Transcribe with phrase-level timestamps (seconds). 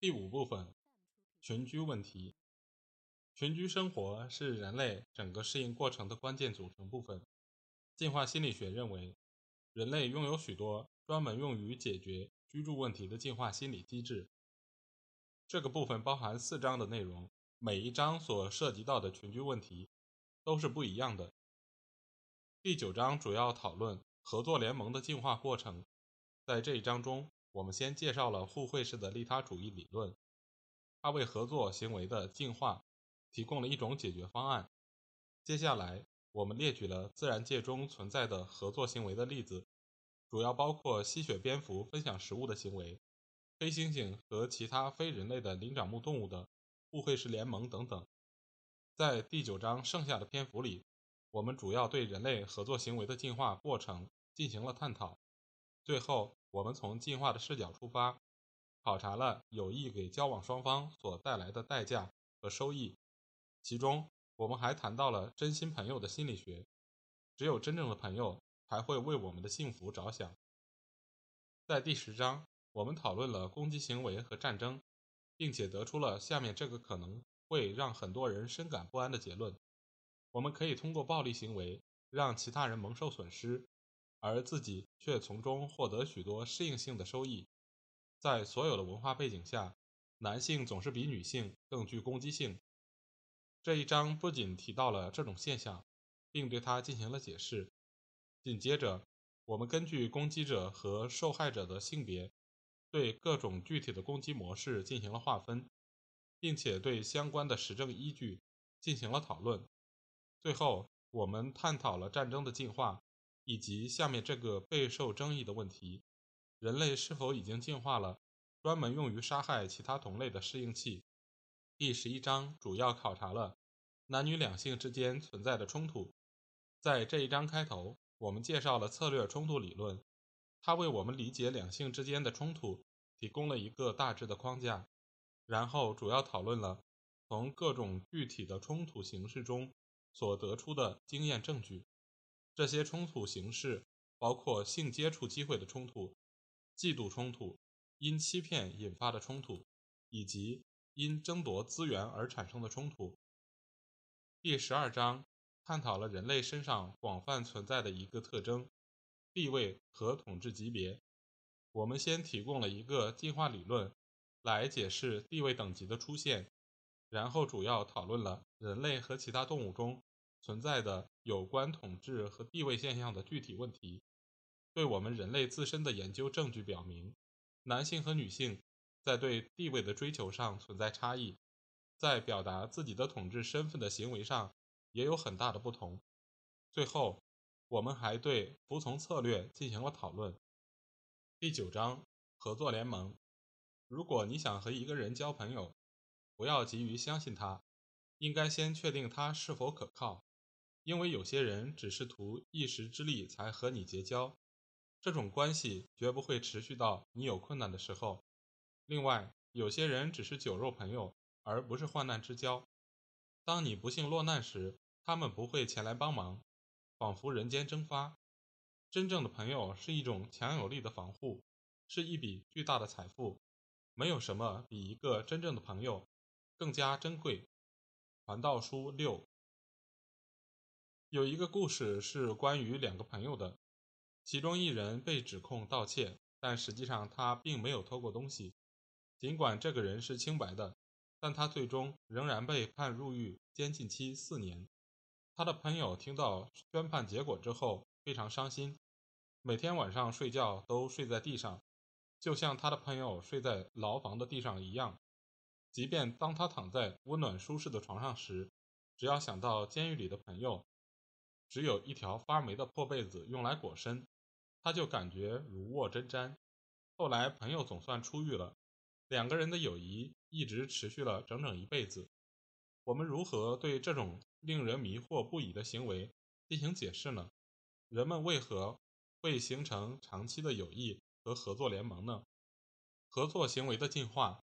[0.00, 0.74] 第五部分：
[1.42, 2.34] 群居问题。
[3.34, 7.26] 群居生活是人类整个适应过程的关键组成部分。
[7.94, 9.14] 进化心理学认为，
[9.74, 14.30] 人类拥有许多专门用于解决居住问题的进化心理机制。
[15.46, 19.90] 这个部分包含四章的内容，每一章所涉及到的群居问题
[20.42, 21.34] 都是不一样的。
[22.62, 25.84] 第九章主要讨论合作联盟的进化过程。
[26.42, 30.16] 在这一章中，我们先介绍了互惠式的利他主义理论，
[31.00, 32.84] 它为合作行为的进化
[33.32, 34.70] 提供了一种解决方案。
[35.44, 39.66] 接下来，我们列举了自然界中存在的合作行为的例子，
[40.28, 43.00] 主要包括吸血蝙蝠分享食物的行为、
[43.58, 46.48] 黑猩猩和其他非人类的灵长目动物的
[46.90, 48.06] 互惠式联盟等等。
[48.94, 50.84] 在第九章剩下的篇幅里。
[51.32, 55.20] 我们主要对人类合作行为的进化过程进行了探讨。
[55.84, 58.20] 最后，我们从进化的视角出发，
[58.82, 62.96] 考察了友谊给交往双方所带来的代价和收益。
[63.62, 66.66] 其中，我们还谈到了真心朋友的心理学。
[67.36, 70.36] 只有真正的朋友才会为我们的幸福着想。
[71.64, 74.82] 在第十章，我们讨论了攻击行为和战争，
[75.36, 79.56] 并且得出了下面这个可能会让很多人深感不安的结论。
[80.32, 83.66] 我们可以通过暴力行为让其他人蒙受损失，
[84.20, 87.48] 而自己却从中获得许多适应性的收益。
[88.18, 89.74] 在所有的文化背景下，
[90.18, 92.60] 男性总是比女性更具攻击性。
[93.62, 95.84] 这一章不仅提到了这种现象，
[96.30, 97.72] 并对它进行了解释。
[98.42, 99.06] 紧接着，
[99.46, 102.30] 我们根据攻击者和受害者的性别，
[102.90, 105.68] 对各种具体的攻击模式进行了划分，
[106.38, 108.40] 并且对相关的实证依据
[108.80, 109.66] 进行了讨论。
[110.40, 113.02] 最后，我们探讨了战争的进化，
[113.44, 116.02] 以及下面这个备受争议的问题：
[116.58, 118.20] 人类是否已经进化了
[118.62, 121.04] 专门用于杀害其他同类的适应器？
[121.76, 123.58] 第十一章主要考察了
[124.06, 126.14] 男女两性之间存在的冲突。
[126.80, 130.04] 在这一章开头，我们介绍了策略冲突理论，
[130.62, 132.84] 它为我们理解两性之间的冲突
[133.18, 134.88] 提供了一个大致的框架。
[135.46, 136.84] 然后，主要讨论了
[137.28, 139.74] 从各种具体的冲突形式中。
[140.12, 141.86] 所得出的经验证据，
[142.54, 143.86] 这些冲突形式
[144.18, 146.14] 包括性接触机会的冲突、
[146.76, 147.58] 嫉妒冲突、
[147.98, 149.66] 因欺骗引发的冲突，
[150.10, 153.16] 以及因争夺资源而产生的冲突。
[154.42, 155.24] 第十二章
[155.64, 158.68] 探讨了人类身上广泛存在的一个特征——
[159.32, 161.00] 地位和统治级别。
[161.72, 163.94] 我们先提供了一个进化理论
[164.42, 166.50] 来解释地位等级的出现。
[167.08, 170.00] 然后主要讨论了人类和其他动物中
[170.40, 174.02] 存在的有关统治和地位现象的具体问题。
[174.72, 177.14] 对我们人类自身的研究证据表明，
[177.64, 178.62] 男性和女性
[179.02, 181.38] 在对地位的追求上存在差异，
[181.96, 184.54] 在表达自己的统治身份的行为上
[184.92, 186.00] 也有很大的不同。
[186.72, 187.22] 最后，
[187.68, 190.38] 我们还对服从策略进行了讨论。
[191.38, 192.06] 第九章
[192.36, 193.16] 合作联盟。
[193.88, 195.74] 如果你想和一个人交朋友，
[196.36, 197.64] 不要急于相信他，
[198.18, 200.24] 应该先确定他是否可靠，
[200.82, 204.38] 因为有些人只是图一时之利才和你结交，
[205.00, 208.24] 这种关系绝不会持续到你有困难的时候。
[208.86, 212.68] 另外，有些人只是酒肉朋友，而不是患难之交。
[213.44, 216.42] 当你不幸落难时，他们不会前来帮忙，
[216.98, 218.18] 仿佛人间蒸发。
[218.90, 221.42] 真正的朋友是一种强有力的防护，
[221.88, 223.40] 是一笔巨大的财富。
[223.94, 226.08] 没有什么比一个真正的朋友。
[226.56, 227.48] 更加珍贵。
[228.26, 229.29] 传道书六
[231.10, 233.58] 有一个故事是关于两个朋友的，
[234.22, 238.54] 其中一人被指控盗窃，但实际上他并没有偷过东西。
[239.18, 240.76] 尽管这个人是清白的，
[241.18, 244.68] 但他最终仍然被判入狱监禁期四年。
[245.34, 248.78] 他的朋友听到宣判结果之后非常伤心，
[249.42, 251.60] 每天晚上睡觉都睡在地上，
[252.20, 254.96] 就像他的朋友睡在牢房的地上一样。
[255.72, 258.52] 即便当他躺在温暖舒适的床上时，
[258.96, 260.64] 只要想到监狱里的朋友
[261.50, 264.06] 只有一条发霉的破被子用来裹身，
[264.62, 266.36] 他就感觉如卧针毡。
[266.96, 268.56] 后来朋友总算出狱了，
[269.08, 272.08] 两个人的友谊一直持续了整整一辈子。
[272.84, 276.12] 我们如何对这种令人迷惑不已的行为
[276.48, 277.30] 进行解释呢？
[277.88, 278.78] 人们为何
[279.20, 282.24] 会形成长期的友谊和合作联盟呢？
[283.08, 284.44] 合作行为的进化，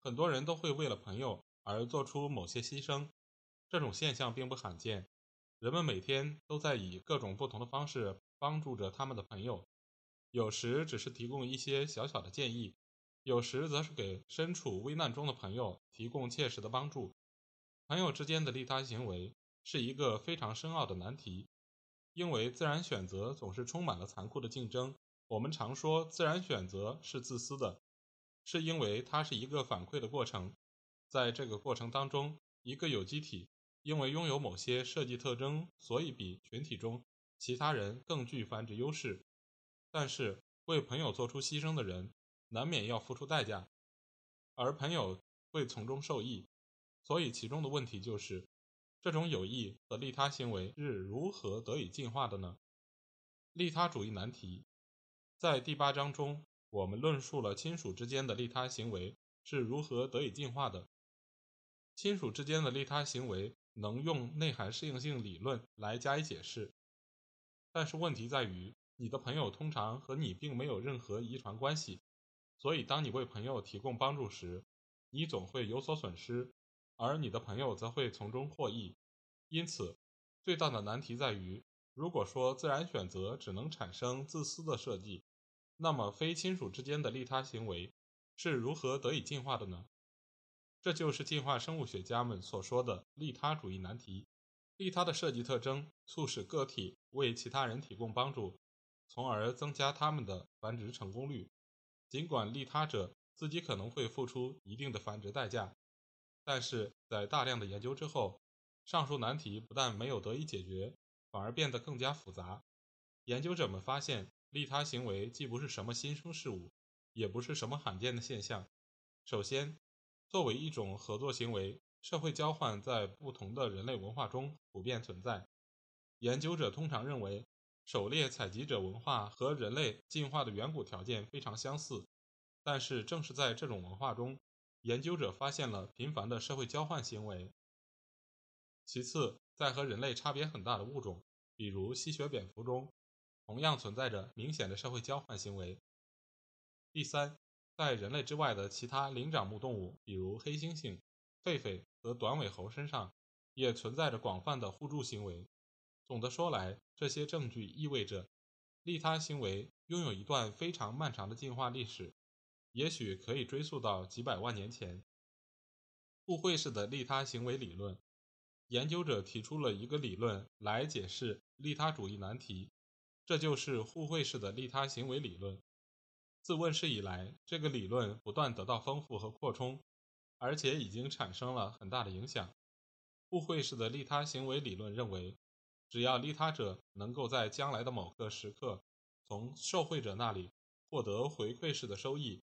[0.00, 3.08] 很多人都会为了朋友而做出某些牺牲，
[3.68, 5.08] 这种现象并不罕见。
[5.64, 9.66] 人们每天都在以各种不同的方式帮助着他们的朋友，
[10.30, 12.74] 有时只是提供一些小小的建议，
[13.22, 17.16] 有时则是给身处危难中的朋友提供切实的帮助。
[17.86, 21.48] 朋友之间的利他行为是一个非常深奥的难题，
[22.12, 24.94] 因为自然选择总是充满了残酷的竞争。
[25.28, 27.80] 我们常说自然选择是自私的，
[28.44, 30.54] 是因为它是一个反馈的过程，
[31.08, 33.48] 在这个过程当中，一个有机体。
[33.84, 37.04] 因为拥有某些设计特征，所以比群体中
[37.38, 39.26] 其他人更具繁殖优势。
[39.90, 42.10] 但是，为朋友做出牺牲的人，
[42.48, 43.68] 难免要付出代价，
[44.54, 46.46] 而朋友会从中受益。
[47.02, 48.48] 所以，其中的问题就是，
[49.02, 52.56] 这种友谊和利他行为是如何得以进化的呢？
[53.52, 54.64] 利他主义难题，
[55.36, 60.88] 在第八章中，我们论述了亲属之间的利他行为是如何得以进化的。
[61.94, 63.54] 亲属之间的利他行为。
[63.74, 66.72] 能用内涵适应性理论来加以解释，
[67.72, 72.00] 但是问题在于，你的朋友通常和你并没有任何遗传关系，
[72.58, 74.64] 所以当你为朋友提供帮助时，
[75.10, 76.52] 你总会有所损失，
[76.96, 78.96] 而你的朋友则会从中获益。
[79.48, 79.98] 因此，
[80.44, 85.24] 最大的难题在于，如果说自然选择只能产生自私的设计，
[85.76, 87.92] 那么非亲属之间的利他行为
[88.36, 89.86] 是如何得以进化的呢？
[90.84, 94.26] 这就是进化生物学家们所说的利他主义难题。
[94.76, 98.58] 利他的设计特征促使个体为其他人提供帮助，
[99.08, 101.48] 从而增加他们的繁殖成功率。
[102.10, 105.74] 尽管利他者自己可能会付出一定的繁殖代价，
[106.44, 108.42] 但是在大量的研究之后，
[108.84, 110.94] 上述难题不但没有得以解决，
[111.30, 112.62] 反而变得更加复杂。
[113.24, 116.70] 研究者们发现，利他行为既不是什么新生事物，
[117.14, 118.68] 也不是什么罕见的现象。
[119.24, 119.78] 首先，
[120.28, 125.46] 作为一种合作行为，社会交换在不同的人类文化中普遍存在。
[126.18, 127.46] 研究者通常认为，
[127.84, 132.06] 狩猎采集者文化和人类进化的远古条件非常相似。
[132.62, 134.40] 但是，正是在这种文化中，
[134.80, 137.52] 研究者发现了频繁的社会交换行为。
[138.86, 141.22] 其次，在和人类差别很大的物种，
[141.56, 142.92] 比如吸血蝙蝠中，
[143.46, 145.78] 同样存在着明显的社会交换行为。
[146.92, 147.43] 第三。
[147.76, 151.00] 在人类之外的其他灵长目动物，比如黑猩猩、
[151.42, 153.12] 狒狒和短尾猴身上，
[153.54, 155.48] 也存在着广泛的互助行为。
[156.06, 158.28] 总的说来，这些证据意味着
[158.82, 162.14] 利他行为拥有一段非常漫长的进化历史，
[162.70, 165.02] 也许可以追溯到几百万年前。
[166.24, 167.98] 互惠式的利他行为理论，
[168.68, 172.70] 研究者提出了一个理论来解释利他主义难题，
[173.26, 175.60] 这就是互惠式的利他行为理论。
[176.44, 179.82] 自问世以来，这个理论不断得到丰富和扩充，
[180.36, 182.54] 而且已经产生了很大的影响。
[183.30, 185.38] 互惠式的利他行为理论认为，
[185.88, 188.84] 只要利他者能够在将来的某个时刻
[189.26, 190.50] 从受惠者那里
[190.90, 192.42] 获得回馈式的收益，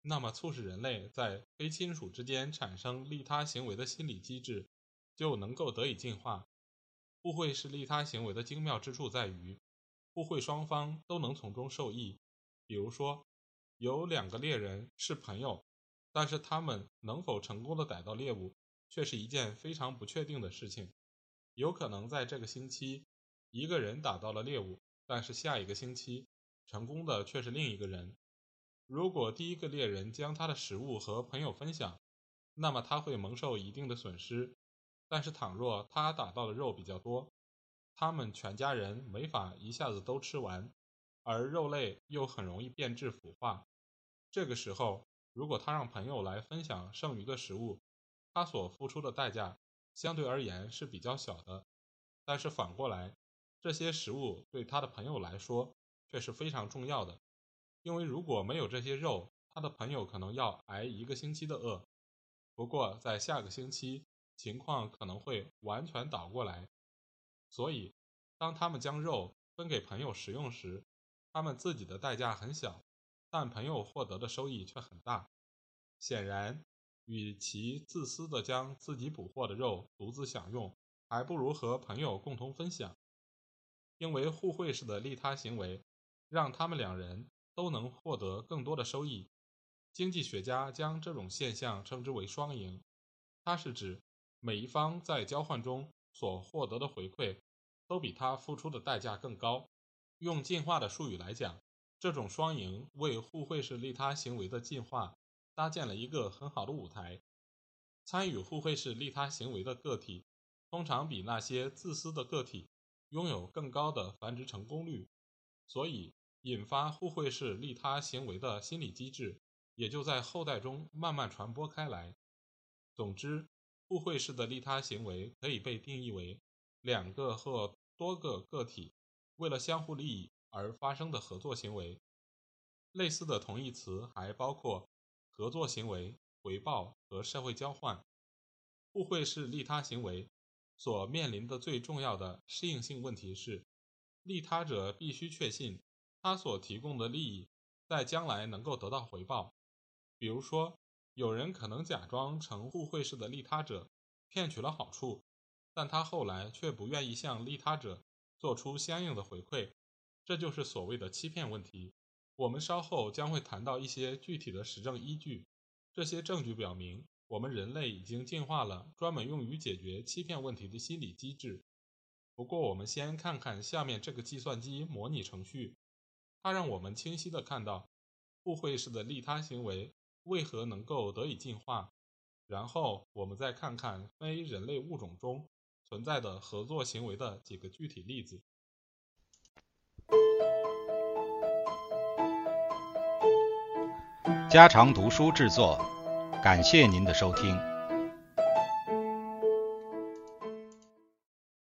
[0.00, 4.66] 那么促使人类在非亲属之间产生利他行为的心理机制
[5.14, 6.46] 就能够得以进化。
[7.20, 9.58] 互惠式利他行为的精妙之处在于，
[10.14, 12.16] 互惠双方都能从中受益。
[12.68, 13.24] 比如说，
[13.78, 15.64] 有两个猎人是朋友，
[16.10, 18.54] 但是他们能否成功的逮到猎物，
[18.88, 20.92] 却是一件非常不确定的事情。
[21.54, 23.04] 有可能在这个星期，
[23.50, 26.26] 一个人打到了猎物，但是下一个星期，
[26.66, 28.16] 成功的却是另一个人。
[28.86, 32.00] 如果第一个猎人将他的食物和朋友分享，
[32.54, 34.56] 那么他会蒙受一定的损失。
[35.08, 37.30] 但是倘若他打到的肉比较多，
[37.94, 40.72] 他们全家人没法一下子都吃完。
[41.26, 43.66] 而肉类又很容易变质腐化，
[44.30, 47.80] 这个时候，如果他让朋友来分享剩余的食物，
[48.32, 49.58] 他所付出的代价
[49.92, 51.66] 相对而言是比较小的。
[52.24, 53.16] 但是反过来，
[53.60, 55.74] 这些食物对他的朋友来说
[56.08, 57.18] 却是非常重要的，
[57.82, 61.84] 因为如果没有这些肉，他的朋友可能要挨一个星期的饿。
[62.54, 64.04] 不过在下个星期，
[64.36, 66.68] 情况可能会完全倒过来。
[67.50, 67.92] 所以，
[68.38, 70.84] 当他们将肉分给朋友食用时，
[71.36, 72.82] 他们自己的代价很小，
[73.28, 75.28] 但朋友获得的收益却很大。
[76.00, 76.64] 显然，
[77.04, 80.74] 与其自私地将自己捕获的肉独自享用，
[81.10, 82.96] 还不如和朋友共同分享。
[83.98, 85.82] 因为互惠式的利他行为，
[86.30, 89.28] 让他们两人都能获得更多的收益。
[89.92, 92.82] 经济学家将这种现象称之为“双赢”，
[93.44, 94.00] 它是指
[94.40, 97.36] 每一方在交换中所获得的回馈
[97.86, 99.68] 都比他付出的代价更高。
[100.18, 101.60] 用进化的术语来讲，
[101.98, 105.18] 这种双赢为互惠式利他行为的进化
[105.54, 107.20] 搭建了一个很好的舞台。
[108.04, 110.24] 参与互惠式利他行为的个体，
[110.70, 112.70] 通常比那些自私的个体
[113.10, 115.08] 拥有更高的繁殖成功率，
[115.66, 119.40] 所以引发互惠式利他行为的心理机制
[119.74, 122.14] 也就在后代中慢慢传播开来。
[122.94, 123.48] 总之，
[123.88, 126.40] 互惠式的利他行为可以被定义为
[126.80, 128.94] 两个或多个个体。
[129.36, 132.00] 为了相互利益而发生的合作行为，
[132.92, 134.88] 类似的同义词还包括
[135.28, 138.04] 合作行为、回报和社会交换。
[138.92, 140.30] 互惠式利他行为
[140.78, 143.66] 所面临的最重要的适应性问题是，
[144.22, 145.82] 利他者必须确信
[146.22, 147.48] 他所提供的利益
[147.86, 149.54] 在将来能够得到回报。
[150.18, 150.78] 比如说，
[151.12, 153.90] 有人可能假装成互惠式的利他者，
[154.28, 155.22] 骗取了好处，
[155.74, 158.02] 但他后来却不愿意向利他者。
[158.38, 159.72] 做出相应的回馈，
[160.24, 161.94] 这就是所谓的欺骗问题。
[162.36, 165.46] 我们稍后将会谈到一些具体的实证依据。
[165.92, 171.64] 这些证据表明，我们人类已经进化了专门用于解决欺骗问题的心理机制。
[172.34, 175.74] 不过，我们先看看下面这个计算机模拟程序，
[176.42, 177.88] 它让我们清晰地看到
[178.42, 181.94] 互惠式的利他行为为何能够得以进化。
[182.46, 185.48] 然后，我们再看看非人类物种中。
[185.88, 188.42] 存在的合作行为的几个具体例子。
[194.50, 195.78] 家常读书制作，
[196.42, 197.75] 感谢您的收听。